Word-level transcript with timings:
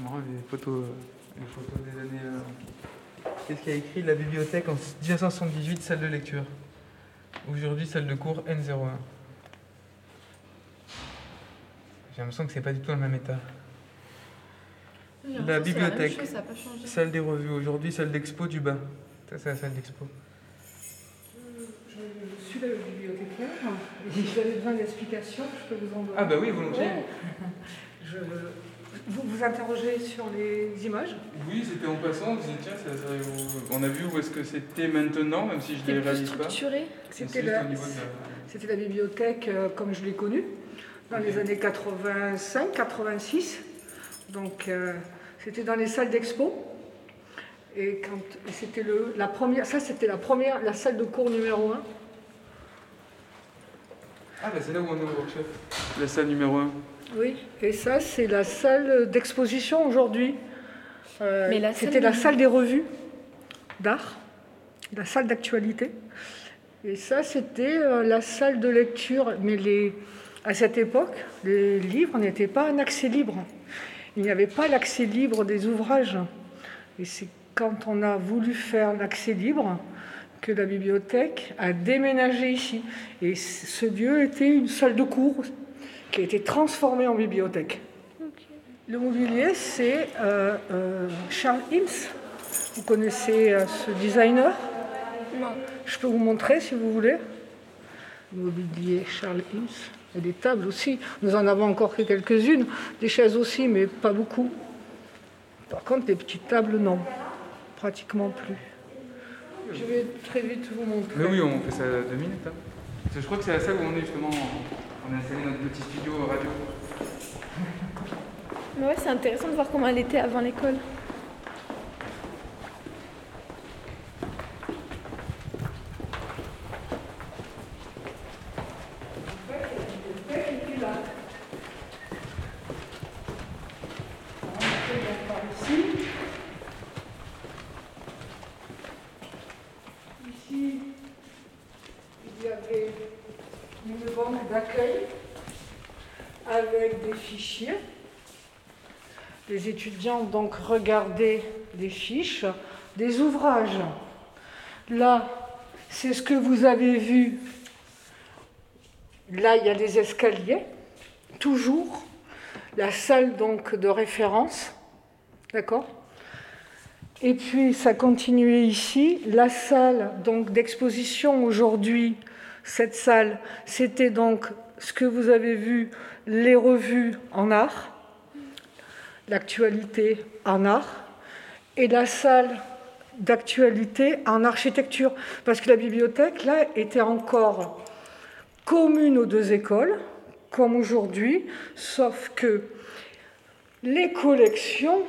C'est 0.00 0.04
marrant, 0.04 0.18
les 0.18 0.40
photos, 0.48 0.84
les 1.38 1.44
photos 1.46 1.78
des 1.84 2.00
années. 2.00 2.20
euh, 2.24 3.30
Qu'est-ce 3.46 3.60
qu'il 3.60 3.72
y 3.72 3.74
a 3.74 3.78
écrit 3.78 4.02
La 4.02 4.14
bibliothèque 4.14 4.66
en 4.68 4.72
1978, 5.02 5.82
salle 5.82 6.00
de 6.00 6.06
lecture. 6.06 6.44
Aujourd'hui, 7.52 7.86
salle 7.86 8.06
de 8.06 8.14
cours 8.14 8.42
N01. 8.48 8.92
J'ai 12.14 12.18
l'impression 12.22 12.46
que 12.46 12.52
c'est 12.52 12.62
pas 12.62 12.72
du 12.72 12.80
tout 12.80 12.86
dans 12.86 12.94
le 12.94 13.00
même 13.00 13.14
état. 13.14 13.38
La 15.46 15.60
bibliothèque. 15.60 16.18
chose, 16.18 16.28
ça 16.28 16.34
n'a 16.36 16.42
pas 16.42 16.54
changé. 16.54 16.86
Salle 16.86 17.10
des 17.10 17.20
revues, 17.20 17.50
aujourd'hui, 17.50 17.92
salle 17.92 18.10
d'expo 18.10 18.46
du 18.46 18.60
bas. 18.60 18.78
Ça, 19.28 19.36
c'est 19.38 19.48
la 19.50 19.56
salle 19.56 19.74
d'expo. 19.74 20.08
Je 21.88 22.50
suis 22.50 22.60
la 22.60 22.68
bibliothécaire 22.68 23.48
et 24.08 24.12
si 24.12 24.22
vous 24.22 24.38
avez 24.40 24.52
besoin 24.52 24.72
d'explications, 24.72 25.44
je 25.68 25.74
peux 25.74 25.84
vous 25.84 25.94
en 25.94 26.02
donner. 26.04 26.14
Ah, 26.16 26.24
bah 26.24 26.36
oui, 26.40 26.50
volontiers. 26.50 26.84
Ouais. 26.84 27.04
Je- 28.02 28.16
Vous 29.08 29.22
vous 29.24 29.42
interrogez 29.44 29.98
sur 29.98 30.26
les 30.36 30.72
images 30.86 31.16
Oui, 31.48 31.64
c'était 31.68 31.86
en 31.86 31.96
passant, 31.96 32.32
on 32.32 32.36
disait 32.36 32.52
tiens, 32.62 32.72
ça 32.76 32.90
on 33.72 33.82
a 33.82 33.88
vu 33.88 34.04
où 34.06 34.18
est-ce 34.18 34.30
que 34.30 34.44
c'était 34.44 34.88
maintenant, 34.88 35.46
même 35.46 35.60
si 35.60 35.76
je 35.76 35.82
ne 35.90 35.96
les 35.96 36.00
réalise 36.02 36.30
pas. 36.30 36.44
C'était 37.10 37.42
la, 37.42 37.64
de 37.64 37.74
la- 37.74 37.80
c'était 38.48 38.66
la 38.66 38.76
bibliothèque 38.76 39.48
euh, 39.48 39.68
comme 39.68 39.94
je 39.94 40.04
l'ai 40.04 40.12
connue, 40.12 40.44
dans 41.10 41.18
les 41.18 41.38
années 41.38 41.56
85-86. 41.56 43.58
Donc 44.30 44.68
euh, 44.68 44.92
c'était 45.42 45.64
dans 45.64 45.74
les 45.76 45.86
salles 45.88 46.10
d'expo. 46.10 46.66
Et 47.76 48.00
quand 48.04 48.20
c'était 48.52 48.82
le, 48.82 49.14
la 49.16 49.28
première, 49.28 49.64
ça 49.66 49.80
c'était 49.80 50.06
la 50.06 50.16
première, 50.18 50.62
la 50.62 50.72
salle 50.74 50.96
de 50.96 51.04
cours 51.04 51.30
numéro 51.30 51.72
1. 51.72 51.80
Ah, 54.42 54.50
bah 54.54 54.60
c'est 54.60 54.72
là 54.72 54.80
où 54.80 54.86
on 54.88 54.96
est 54.96 55.02
au 55.02 55.16
workshop. 55.18 55.44
La 56.00 56.08
salle 56.08 56.26
numéro 56.26 56.56
1. 56.58 56.70
Oui, 57.16 57.34
et 57.60 57.72
ça, 57.72 57.98
c'est 57.98 58.28
la 58.28 58.44
salle 58.44 59.10
d'exposition 59.10 59.84
aujourd'hui. 59.84 60.34
Euh, 61.20 61.72
C'était 61.74 62.00
la 62.00 62.12
salle 62.12 62.36
des 62.36 62.46
revues 62.46 62.84
d'art, 63.80 64.18
la 64.96 65.04
salle 65.04 65.26
d'actualité. 65.26 65.90
Et 66.84 66.94
ça, 66.94 67.22
c'était 67.22 67.78
euh, 67.78 68.04
la 68.04 68.20
salle 68.20 68.60
de 68.60 68.68
lecture. 68.68 69.34
Mais 69.42 69.56
les, 69.56 69.92
à 70.44 70.54
cette 70.54 70.78
époque, 70.78 71.14
les 71.44 71.80
livres 71.80 72.16
n'étaient 72.16 72.46
pas 72.46 72.68
un 72.70 72.78
accès 72.78 73.08
libre. 73.08 73.34
Il 74.16 74.22
n'y 74.22 74.30
avait 74.30 74.46
pas 74.46 74.68
l'accès 74.68 75.04
libre 75.04 75.44
des 75.44 75.66
ouvrages. 75.66 76.18
Et 76.98 77.04
c'est 77.04 77.28
quand 77.54 77.88
on 77.88 78.02
a 78.02 78.16
voulu 78.16 78.54
faire 78.54 78.96
l'accès 78.96 79.32
libre 79.32 79.78
que 80.40 80.52
la 80.52 80.64
bibliothèque 80.64 81.54
a 81.58 81.72
déménagé 81.72 82.52
ici. 82.52 82.82
Et 83.20 83.34
ce 83.34 83.84
lieu 83.84 84.22
était 84.22 84.48
une 84.48 84.68
salle 84.68 84.94
de 84.94 85.02
cours 85.02 85.44
qui 86.10 86.20
a 86.20 86.24
été 86.24 86.40
transformée 86.42 87.06
en 87.06 87.14
bibliothèque. 87.14 87.80
Le 88.88 88.98
mobilier, 88.98 89.54
c'est 89.54 90.08
euh, 90.18 90.56
euh, 90.72 91.08
Charles 91.28 91.60
Eames. 91.70 91.86
Vous 92.74 92.82
connaissez 92.82 93.52
euh, 93.52 93.66
ce 93.66 93.92
designer? 93.92 94.52
Non. 95.40 95.48
Je 95.86 95.98
peux 95.98 96.08
vous 96.08 96.18
montrer 96.18 96.60
si 96.60 96.74
vous 96.74 96.92
voulez. 96.92 97.16
Le 98.34 98.42
mobilier 98.42 99.04
Charles 99.06 99.42
Eames. 99.54 99.68
Et 100.16 100.20
des 100.20 100.32
tables 100.32 100.66
aussi. 100.66 100.98
Nous 101.22 101.36
en 101.36 101.46
avons 101.46 101.66
encore 101.70 101.94
que 101.94 102.02
quelques-unes. 102.02 102.66
Des 103.00 103.08
chaises 103.08 103.36
aussi, 103.36 103.68
mais 103.68 103.86
pas 103.86 104.12
beaucoup. 104.12 104.50
Par 105.68 105.84
contre, 105.84 106.08
les 106.08 106.16
petites 106.16 106.48
tables, 106.48 106.76
non. 106.78 106.98
Pratiquement 107.76 108.30
plus. 108.30 108.56
Je 109.72 109.84
vais 109.84 110.04
très 110.28 110.40
vite 110.40 110.68
vous 110.74 110.84
montrer. 110.84 111.14
Mais 111.16 111.26
oui, 111.26 111.40
on 111.40 111.60
fait 111.60 111.70
ça 111.70 111.84
deux 111.84 112.16
minutes. 112.16 112.44
hein. 112.44 112.50
Je 113.12 113.20
crois 113.26 113.38
que 113.38 113.44
c'est 113.44 113.52
la 113.52 113.60
salle 113.60 113.76
où 113.76 113.84
on 113.92 113.96
est 113.96 114.00
justement. 114.00 114.30
On 114.30 115.14
a 115.14 115.18
installé 115.18 115.44
notre 115.44 115.58
petit 115.58 115.82
studio 115.82 116.26
radio. 116.26 116.48
Mais 118.78 118.86
ouais, 118.86 118.94
c'est 118.96 119.08
intéressant 119.08 119.48
de 119.48 119.54
voir 119.54 119.68
comment 119.70 119.88
elle 119.88 119.98
était 119.98 120.18
avant 120.18 120.40
l'école. 120.40 120.76
Ici, 140.28 140.80
il 142.42 142.44
y 142.44 142.52
avait 142.52 142.90
une 143.86 144.14
banque 144.14 144.48
d'accueil 144.50 145.06
avec 146.48 147.04
des 147.04 147.14
fichiers. 147.14 147.78
Les 149.50 149.68
étudiants 149.68 150.20
ont 150.20 150.24
donc 150.24 150.54
regardé 150.54 151.42
des 151.74 151.88
fiches, 151.88 152.44
des 152.96 153.20
ouvrages. 153.20 153.80
Là, 154.88 155.28
c'est 155.88 156.12
ce 156.12 156.22
que 156.22 156.34
vous 156.34 156.64
avez 156.64 156.98
vu. 156.98 157.40
Là, 159.32 159.56
il 159.56 159.66
y 159.66 159.68
a 159.68 159.74
les 159.74 159.98
escaliers, 159.98 160.62
toujours. 161.40 162.04
La 162.76 162.92
salle 162.92 163.36
donc 163.36 163.74
de 163.74 163.88
référence. 163.88 164.72
D'accord? 165.52 165.88
Et 167.20 167.34
puis 167.34 167.74
ça 167.74 167.92
continuait 167.92 168.68
ici. 168.68 169.20
La 169.26 169.48
salle 169.48 170.12
donc 170.22 170.52
d'exposition 170.52 171.42
aujourd'hui, 171.42 172.14
cette 172.62 172.94
salle, 172.94 173.40
c'était 173.66 174.10
donc 174.10 174.46
ce 174.78 174.92
que 174.92 175.04
vous 175.04 175.28
avez 175.28 175.56
vu, 175.56 175.90
les 176.28 176.54
revues 176.54 177.16
en 177.32 177.50
art, 177.50 177.99
l'actualité 179.30 180.24
en 180.44 180.64
art, 180.64 181.04
et 181.76 181.88
la 181.88 182.04
salle 182.04 182.60
d'actualité 183.18 184.18
en 184.26 184.44
architecture. 184.44 185.12
Parce 185.44 185.60
que 185.60 185.70
la 185.70 185.76
bibliothèque, 185.76 186.44
là, 186.44 186.66
était 186.76 187.00
encore 187.00 187.84
commune 188.64 189.16
aux 189.18 189.26
deux 189.26 189.52
écoles, 189.52 189.98
comme 190.50 190.76
aujourd'hui, 190.76 191.46
sauf 191.76 192.32
que 192.34 192.64
les 193.82 194.12
collections 194.12 195.02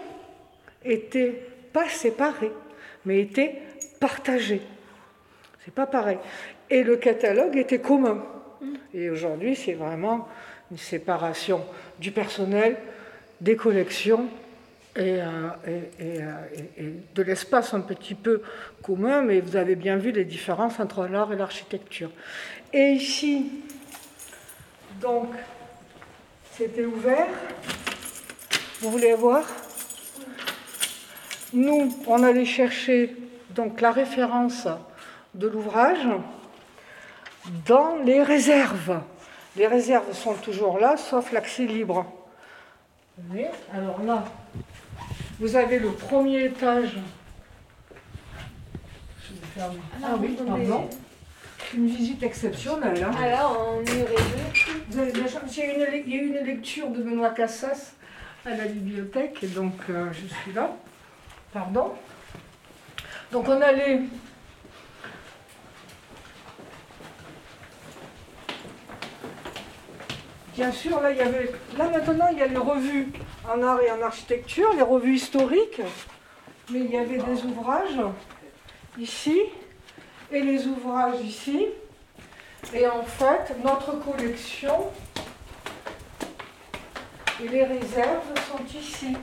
étaient 0.85 1.41
pas 1.73 1.89
séparées, 1.89 2.51
mais 3.05 3.21
étaient 3.21 3.61
partagées. 3.99 4.61
C'est 5.65 5.73
pas 5.73 5.87
pareil. 5.87 6.17
Et 6.69 6.83
le 6.83 6.95
catalogue 6.95 7.57
était 7.57 7.79
commun. 7.79 8.23
Et 8.93 9.09
aujourd'hui, 9.09 9.55
c'est 9.55 9.73
vraiment 9.73 10.27
une 10.71 10.77
séparation 10.77 11.63
du 11.99 12.11
personnel, 12.11 12.77
des 13.41 13.55
collections 13.55 14.27
et, 14.95 15.21
euh, 15.21 15.25
euh, 15.99 16.45
et 16.77 16.93
de 17.15 17.21
l'espace 17.23 17.73
un 17.73 17.81
petit 17.81 18.15
peu 18.15 18.41
commun, 18.83 19.21
mais 19.21 19.39
vous 19.39 19.55
avez 19.55 19.75
bien 19.75 19.97
vu 19.97 20.11
les 20.11 20.25
différences 20.25 20.79
entre 20.79 21.07
l'art 21.07 21.33
et 21.33 21.35
l'architecture. 21.35 22.11
Et 22.71 22.91
ici, 22.91 23.51
donc, 25.01 25.29
c'était 26.57 26.85
ouvert. 26.85 27.27
Vous 28.79 28.91
voulez 28.91 29.13
voir? 29.13 29.43
Nous, 31.53 31.93
on 32.07 32.23
allait 32.23 32.45
chercher 32.45 33.15
donc 33.49 33.81
la 33.81 33.91
référence 33.91 34.67
de 35.33 35.47
l'ouvrage 35.47 36.07
dans 37.65 37.97
les 37.97 38.21
réserves. 38.23 39.01
Les 39.57 39.67
réserves 39.67 40.13
sont 40.13 40.35
toujours 40.35 40.79
là, 40.79 40.95
sauf 40.97 41.31
l'accès 41.31 41.65
libre. 41.65 42.05
Alors 43.73 44.01
là, 44.03 44.23
vous 45.39 45.55
avez 45.55 45.79
le 45.79 45.91
premier 45.91 46.45
étage. 46.45 46.97
Je 49.23 49.33
vais 49.33 49.45
faire- 49.55 49.71
Ah 50.03 50.15
oui, 50.19 50.37
pardon. 50.47 50.89
Une 51.73 51.87
visite 51.87 52.21
exceptionnelle. 52.23 53.01
hein. 53.03 53.11
Ah 53.17 53.27
là, 53.29 53.49
on 53.49 53.77
a 53.77 53.81
une, 53.81 54.05
il 56.05 56.13
y 56.13 56.19
a 56.19 56.21
eu 56.21 56.27
une 56.39 56.45
lecture 56.45 56.89
de 56.89 57.01
Benoît 57.01 57.29
Cassas 57.29 57.93
à 58.45 58.49
la 58.55 58.65
bibliothèque, 58.65 59.37
et 59.43 59.47
donc 59.47 59.73
euh, 59.89 60.07
je 60.11 60.27
suis 60.27 60.51
là. 60.53 60.71
Pardon. 61.53 61.93
Donc 63.31 63.47
on 63.47 63.61
allait. 63.61 64.01
Bien 70.55 70.71
sûr, 70.73 70.99
là, 70.99 71.13
maintenant, 71.77 72.27
il 72.31 72.37
y 72.37 72.41
a 72.41 72.47
les 72.47 72.57
revues 72.57 73.07
en 73.49 73.61
art 73.63 73.79
et 73.81 73.89
en 73.89 74.01
architecture, 74.01 74.73
les 74.75 74.81
revues 74.81 75.15
historiques, 75.15 75.81
mais 76.69 76.79
il 76.79 76.91
y 76.91 76.97
avait 76.97 77.19
des 77.19 77.43
ouvrages 77.45 77.99
ici 78.99 79.39
et 80.29 80.41
les 80.41 80.67
ouvrages 80.67 81.21
ici. 81.23 81.67
Et 82.73 82.85
en 82.85 83.03
fait, 83.03 83.55
notre 83.63 83.97
collection 84.03 84.91
et 87.41 87.47
les 87.47 87.63
réserves 87.63 88.33
sont 88.49 88.77
ici. 88.77 89.15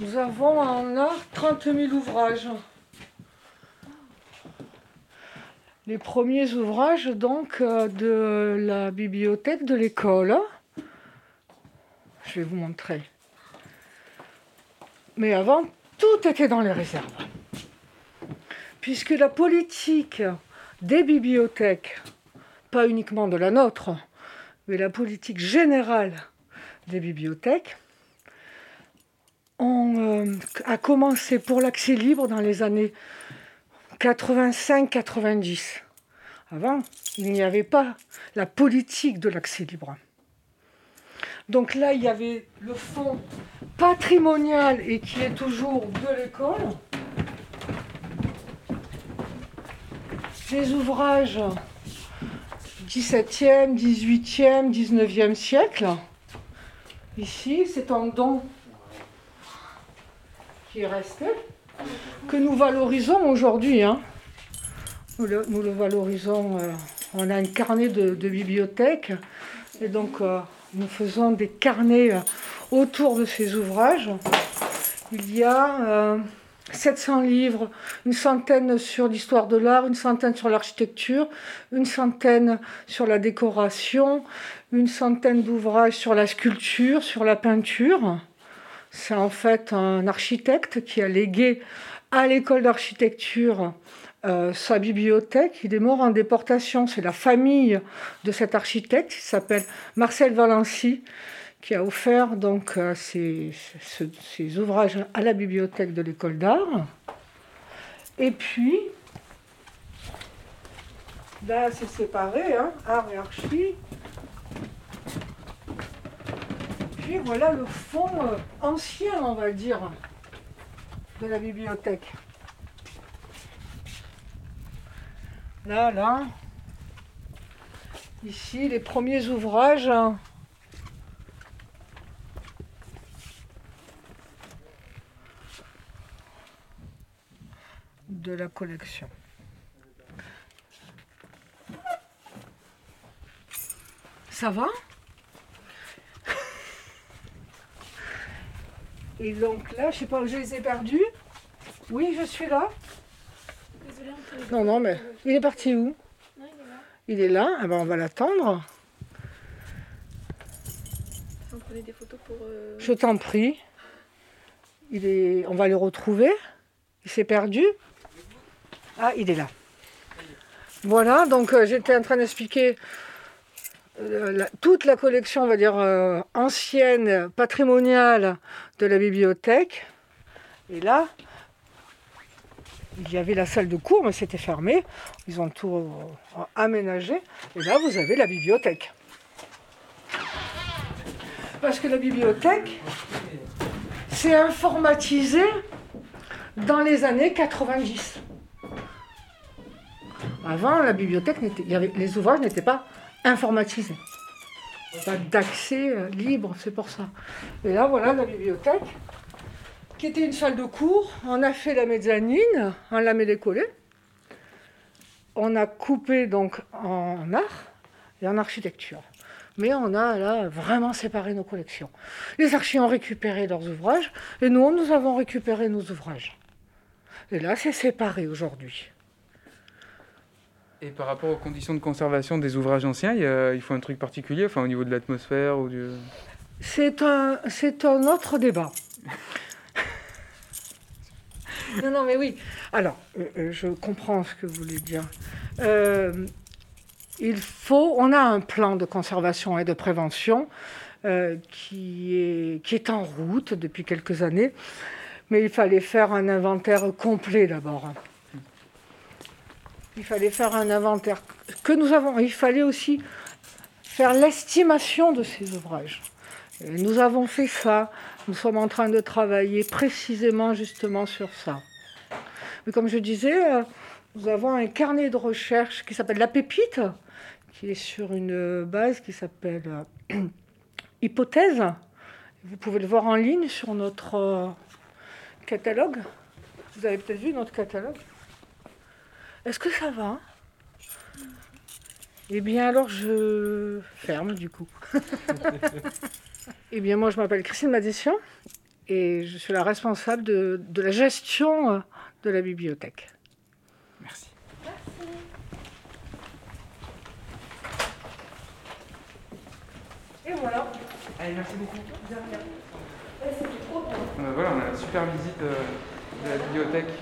Nous 0.00 0.16
avons 0.16 0.60
en 0.60 0.96
art 0.96 1.26
30 1.32 1.64
000 1.64 1.92
ouvrages. 1.92 2.48
les 5.88 5.96
premiers 5.96 6.52
ouvrages 6.52 7.06
donc 7.06 7.62
euh, 7.62 7.88
de 7.88 8.58
la 8.60 8.90
bibliothèque 8.90 9.64
de 9.64 9.74
l'école. 9.74 10.36
Je 12.26 12.40
vais 12.40 12.42
vous 12.42 12.56
montrer. 12.56 13.00
Mais 15.16 15.32
avant, 15.32 15.62
tout 15.96 16.28
était 16.28 16.46
dans 16.46 16.60
les 16.60 16.72
réserves. 16.72 17.10
Puisque 18.82 19.10
la 19.10 19.30
politique 19.30 20.22
des 20.82 21.02
bibliothèques, 21.02 22.02
pas 22.70 22.86
uniquement 22.86 23.26
de 23.26 23.38
la 23.38 23.50
nôtre, 23.50 23.96
mais 24.68 24.76
la 24.76 24.90
politique 24.90 25.38
générale 25.38 26.12
des 26.88 27.00
bibliothèques, 27.00 27.78
euh, 30.18 30.36
a 30.64 30.78
commencé 30.78 31.38
pour 31.38 31.60
l'accès 31.60 31.94
libre 31.94 32.28
dans 32.28 32.40
les 32.40 32.62
années 32.62 32.92
85-90. 34.00 35.80
Avant, 36.50 36.80
il 37.16 37.32
n'y 37.32 37.42
avait 37.42 37.64
pas 37.64 37.96
la 38.34 38.46
politique 38.46 39.18
de 39.18 39.28
l'accès 39.28 39.64
libre. 39.64 39.96
Donc 41.48 41.74
là, 41.74 41.92
il 41.92 42.02
y 42.02 42.08
avait 42.08 42.46
le 42.60 42.74
fonds 42.74 43.18
patrimonial 43.76 44.80
et 44.80 45.00
qui 45.00 45.22
est 45.22 45.34
toujours 45.34 45.86
de 45.86 46.22
l'école. 46.22 46.68
Les 50.50 50.72
ouvrages 50.72 51.40
17e, 52.88 53.74
18e, 53.74 54.70
19e 54.70 55.34
siècle. 55.34 55.86
Ici, 57.18 57.66
c'est 57.66 57.90
un 57.90 58.06
don 58.06 58.42
qui 60.78 60.84
que 62.28 62.36
nous 62.36 62.54
valorisons 62.54 63.28
aujourd'hui. 63.28 63.82
Hein. 63.82 64.00
Nous, 65.18 65.26
le, 65.26 65.70
valorisons, 65.70 66.58
euh, 66.58 66.72
on 67.14 67.28
a 67.30 67.34
un 67.34 67.44
carnet 67.44 67.88
de, 67.88 68.28
bibliothèque, 68.28 69.12
et 69.80 69.88
donc 69.88 70.20
euh, 70.20 70.38
nous 70.74 70.86
faisons 70.86 71.32
des 71.32 71.48
carnets 71.48 72.12
euh, 72.12 72.20
autour 72.70 73.16
de 73.16 73.24
ces 73.24 73.56
ouvrages. 73.56 74.10
Il 75.10 75.34
y 75.34 75.42
a 75.42 76.18
700 76.70 77.22
livres, 77.22 77.70
une 78.04 78.12
centaine 78.12 78.76
sur 78.76 79.08
l'histoire 79.08 79.46
de 79.46 79.56
l'art, 79.56 79.86
une 79.86 79.94
centaine 79.94 80.36
sur 80.36 80.50
l'architecture, 80.50 81.28
une 81.72 81.86
centaine 81.86 82.60
sur 82.86 83.06
la 83.06 83.18
décoration, 83.18 84.22
une 84.70 84.86
centaine 84.86 85.42
d'ouvrages 85.42 85.96
sur 85.96 86.14
la 86.14 86.26
sculpture, 86.26 87.02
sur 87.02 87.24
la 87.24 87.36
peinture. 87.36 88.20
C'est 88.90 89.14
en 89.14 89.30
fait 89.30 89.72
un 89.72 90.06
architecte 90.06 90.84
qui 90.84 91.02
a 91.02 91.08
légué 91.08 91.60
à 92.10 92.26
l'école 92.26 92.62
d'architecture 92.62 93.74
euh, 94.24 94.52
sa 94.52 94.78
bibliothèque. 94.78 95.60
Il 95.62 95.74
est 95.74 95.78
mort 95.78 96.00
en 96.00 96.10
déportation. 96.10 96.86
C'est 96.86 97.02
la 97.02 97.12
famille 97.12 97.80
de 98.24 98.32
cet 98.32 98.54
architecte 98.54 99.12
qui 99.12 99.20
s'appelle 99.20 99.62
Marcel 99.96 100.32
Valency 100.32 101.02
qui 101.60 101.74
a 101.74 101.82
offert 101.82 102.36
donc 102.36 102.76
euh, 102.76 102.94
ses, 102.94 103.52
ouvrages 104.58 104.98
à 105.14 105.20
la 105.20 105.32
bibliothèque 105.32 105.92
de 105.92 106.02
l'école 106.02 106.38
d'art. 106.38 106.86
Et 108.18 108.30
puis, 108.30 108.78
là 111.46 111.70
c'est 111.70 111.88
séparé, 111.88 112.54
hein, 112.54 112.70
art 112.86 113.08
et 113.12 113.16
archi. 113.16 113.74
Voilà 117.16 117.52
le 117.52 117.64
fond 117.64 118.08
euh, 118.22 118.36
ancien, 118.60 119.22
on 119.22 119.34
va 119.34 119.50
dire, 119.50 119.90
de 121.20 121.26
la 121.26 121.38
bibliothèque. 121.38 122.12
Là, 125.64 125.90
là. 125.90 126.26
Ici, 128.24 128.68
les 128.68 128.80
premiers 128.80 129.26
ouvrages. 129.28 129.90
De 138.08 138.32
la 138.32 138.48
collection. 138.48 139.08
Ça 144.30 144.50
va? 144.50 144.66
Et 149.20 149.32
donc 149.32 149.76
là, 149.76 149.90
je 149.90 149.98
sais 149.98 150.06
pas, 150.06 150.20
où 150.20 150.26
je 150.26 150.36
les 150.36 150.54
ai 150.54 150.60
perdus. 150.60 151.04
Oui, 151.90 152.16
je 152.18 152.24
suis 152.24 152.46
là. 152.46 152.68
Non, 154.52 154.64
non, 154.64 154.80
mais 154.80 155.00
il 155.24 155.32
est 155.32 155.40
parti 155.40 155.74
où? 155.74 155.94
Il 157.08 157.20
est 157.20 157.28
là. 157.28 157.48
Ah 157.60 157.66
ben, 157.66 157.76
on 157.76 157.84
va 157.84 157.96
l'attendre. 157.96 158.62
des 161.82 161.92
photos 161.92 162.18
pour. 162.24 162.36
Euh, 162.42 162.76
je 162.78 162.92
t'en 162.92 163.16
prie. 163.16 163.58
Il 164.90 165.06
est... 165.06 165.46
On 165.46 165.54
va 165.54 165.68
le 165.68 165.76
retrouver. 165.76 166.32
Il 167.04 167.10
s'est 167.10 167.24
perdu. 167.24 167.64
Ah, 168.98 169.12
il 169.16 169.30
est 169.30 169.34
là. 169.34 169.48
Voilà, 170.82 171.26
donc 171.26 171.52
euh, 171.52 171.66
j'étais 171.66 171.96
en 171.96 172.02
train 172.02 172.16
d'expliquer 172.16 172.76
euh, 174.00 174.44
toute 174.60 174.84
la 174.84 174.96
collection, 174.96 175.42
on 175.42 175.46
va 175.46 175.56
dire, 175.56 175.76
euh, 175.76 176.20
ancienne, 176.34 177.30
patrimoniale 177.30 178.36
de 178.78 178.86
la 178.86 178.98
bibliothèque. 178.98 179.86
Et 180.70 180.80
là, 180.80 181.08
il 182.98 183.12
y 183.12 183.18
avait 183.18 183.34
la 183.34 183.46
salle 183.46 183.68
de 183.68 183.76
cours, 183.76 184.04
mais 184.04 184.12
c'était 184.12 184.38
fermé. 184.38 184.84
Ils 185.26 185.40
ont 185.40 185.48
tout 185.48 185.90
aménagé. 186.54 187.20
Et 187.56 187.62
là, 187.62 187.78
vous 187.78 187.96
avez 187.96 188.16
la 188.16 188.26
bibliothèque. 188.26 188.92
Parce 191.60 191.80
que 191.80 191.88
la 191.88 191.96
bibliothèque, 191.96 192.80
c'est 194.10 194.34
informatisé 194.34 195.42
dans 196.56 196.80
les 196.80 197.04
années 197.04 197.32
90. 197.32 198.20
Avant, 200.46 200.78
la 200.78 200.92
bibliothèque, 200.92 201.38
les 201.66 202.18
ouvrages 202.18 202.40
n'étaient 202.40 202.62
pas 202.62 202.86
informatisés. 203.24 203.96
Pas 205.04 205.16
d'accès 205.16 205.90
euh, 205.90 206.08
libre, 206.10 206.54
c'est 206.58 206.70
pour 206.70 206.88
ça. 206.88 207.08
Et 207.64 207.72
là, 207.72 207.86
voilà 207.86 208.12
la 208.14 208.24
bibliothèque, 208.24 208.82
qui 209.98 210.06
était 210.06 210.24
une 210.24 210.32
salle 210.32 210.56
de 210.56 210.64
cours. 210.64 211.12
On 211.26 211.42
a 211.42 211.52
fait 211.52 211.74
la 211.74 211.84
mezzanine, 211.84 212.74
on 212.90 212.98
l'a 212.98 213.14
mêlé 213.14 213.38
collé. 213.38 213.64
On 215.34 215.56
a 215.56 215.66
coupé 215.66 216.26
donc 216.26 216.60
en 216.72 217.32
art 217.32 217.72
et 218.22 218.28
en 218.28 218.38
architecture. 218.38 219.02
Mais 219.56 219.74
on 219.74 219.92
a 219.94 220.16
là 220.16 220.48
vraiment 220.48 220.92
séparé 220.92 221.34
nos 221.34 221.44
collections. 221.44 221.90
Les 222.38 222.54
archives 222.54 222.80
ont 222.80 222.88
récupéré 222.88 223.46
leurs 223.46 223.68
ouvrages 223.68 224.12
et 224.40 224.48
nous, 224.48 224.74
nous 224.74 224.92
avons 224.92 225.16
récupéré 225.16 225.68
nos 225.68 225.82
ouvrages. 225.82 226.38
Et 227.30 227.40
là, 227.40 227.56
c'est 227.56 227.72
séparé 227.72 228.26
aujourd'hui. 228.26 228.90
Et 230.80 230.90
par 230.90 231.06
rapport 231.06 231.30
aux 231.30 231.36
conditions 231.36 231.74
de 231.74 231.80
conservation 231.80 232.38
des 232.38 232.56
ouvrages 232.56 232.84
anciens, 232.84 233.12
il, 233.12 233.60
faut 233.60 233.74
un 233.74 233.80
truc 233.80 233.98
particulier, 233.98 234.44
enfin 234.44 234.62
au 234.62 234.68
niveau 234.68 234.84
de 234.84 234.90
l'atmosphère 234.90 235.58
ou 235.58 235.68
du... 235.68 235.88
C'est 236.60 237.02
un, 237.02 237.40
c'est 237.48 237.84
un 237.84 238.04
autre 238.04 238.38
débat. 238.38 238.70
non, 241.82 241.90
non, 241.90 242.04
mais 242.04 242.16
oui. 242.16 242.36
Alors, 242.72 242.96
euh, 243.18 243.24
euh, 243.38 243.52
je 243.52 243.68
comprends 243.68 244.22
ce 244.22 244.34
que 244.36 244.46
vous 244.46 244.54
voulez 244.54 244.78
dire. 244.78 245.02
Euh, 245.60 246.26
il 247.18 247.36
faut, 247.36 247.96
on 247.98 248.12
a 248.12 248.20
un 248.20 248.40
plan 248.40 248.76
de 248.76 248.84
conservation 248.84 249.58
et 249.58 249.64
de 249.64 249.72
prévention 249.72 250.48
qui, 251.50 252.16
est, 252.16 252.62
qui 252.62 252.74
est 252.74 252.90
en 252.90 253.02
route 253.02 253.54
depuis 253.54 253.84
quelques 253.84 254.22
années, 254.22 254.52
mais 255.30 255.42
il 255.42 255.48
fallait 255.48 255.80
faire 255.80 256.12
un 256.12 256.28
inventaire 256.28 256.92
complet 256.96 257.46
d'abord. 257.46 257.92
Il 259.98 260.04
fallait 260.04 260.30
faire 260.30 260.54
un 260.54 260.70
inventaire 260.70 261.20
que 261.64 261.72
nous 261.72 261.92
avons. 261.92 262.20
Il 262.20 262.32
fallait 262.32 262.62
aussi 262.62 263.02
faire 263.82 264.14
l'estimation 264.14 265.10
de 265.10 265.24
ces 265.24 265.56
ouvrages. 265.56 266.00
nous 266.64 267.00
avons 267.00 267.26
fait 267.26 267.48
ça. 267.48 267.90
Nous 268.28 268.34
sommes 268.34 268.58
en 268.58 268.68
train 268.68 268.88
de 268.88 269.00
travailler 269.00 269.64
précisément 269.64 270.54
justement 270.54 271.04
sur 271.04 271.34
ça. 271.34 271.60
Mais 272.64 272.72
comme 272.72 272.86
je 272.86 272.98
disais, 272.98 273.44
euh, 273.52 273.62
nous 274.14 274.28
avons 274.28 274.54
un 274.54 274.68
carnet 274.68 275.10
de 275.10 275.16
recherche 275.16 275.84
qui 275.84 275.94
s'appelle 275.94 276.18
La 276.18 276.28
Pépite, 276.28 276.80
qui 277.54 277.70
est 277.70 277.74
sur 277.74 278.12
une 278.12 278.62
base 278.64 279.00
qui 279.00 279.12
s'appelle 279.12 279.84
euh, 280.12 280.26
Hypothèse. 281.02 281.64
Vous 282.44 282.56
pouvez 282.56 282.78
le 282.78 282.86
voir 282.86 283.04
en 283.04 283.16
ligne 283.16 283.48
sur 283.48 283.74
notre 283.74 284.14
euh, 284.14 284.48
catalogue. 285.44 285.98
Vous 286.76 286.86
avez 286.86 286.98
peut-être 286.98 287.18
vu 287.18 287.32
notre 287.32 287.50
catalogue. 287.50 287.98
Est-ce 289.48 289.58
que 289.58 289.70
ça 289.70 289.90
va? 289.90 290.20
Eh 292.28 292.42
bien 292.42 292.68
alors 292.68 292.90
je 292.90 293.80
ferme 293.94 294.34
du 294.34 294.50
coup. 294.50 294.68
eh 296.72 296.82
bien 296.82 296.98
moi 296.98 297.08
je 297.08 297.16
m'appelle 297.16 297.42
Christine 297.42 297.70
Madessian 297.70 298.12
et 298.88 299.24
je 299.24 299.38
suis 299.38 299.54
la 299.54 299.62
responsable 299.62 300.22
de, 300.22 300.60
la 300.76 300.90
gestion 300.90 301.72
euh, 301.72 301.78
de 302.24 302.30
la 302.30 302.42
bibliothèque. 302.42 303.08
Merci. 304.02 304.26
Merci. 304.62 304.80
Et 310.26 310.32
voilà. 310.34 310.70
Allez, 311.18 311.32
merci 311.32 311.54
beaucoup. 311.54 311.78
C'était 313.22 313.46
trop 313.70 313.80
bien. 313.80 313.96
Euh, 314.26 314.32
voilà, 314.34 314.50
on 314.56 314.60
a 314.60 314.72
la 314.72 314.76
super 314.76 315.06
visite 315.06 315.40
euh, 315.40 315.54
de 316.26 316.28
la 316.28 316.36
bibliothèque. 316.36 316.92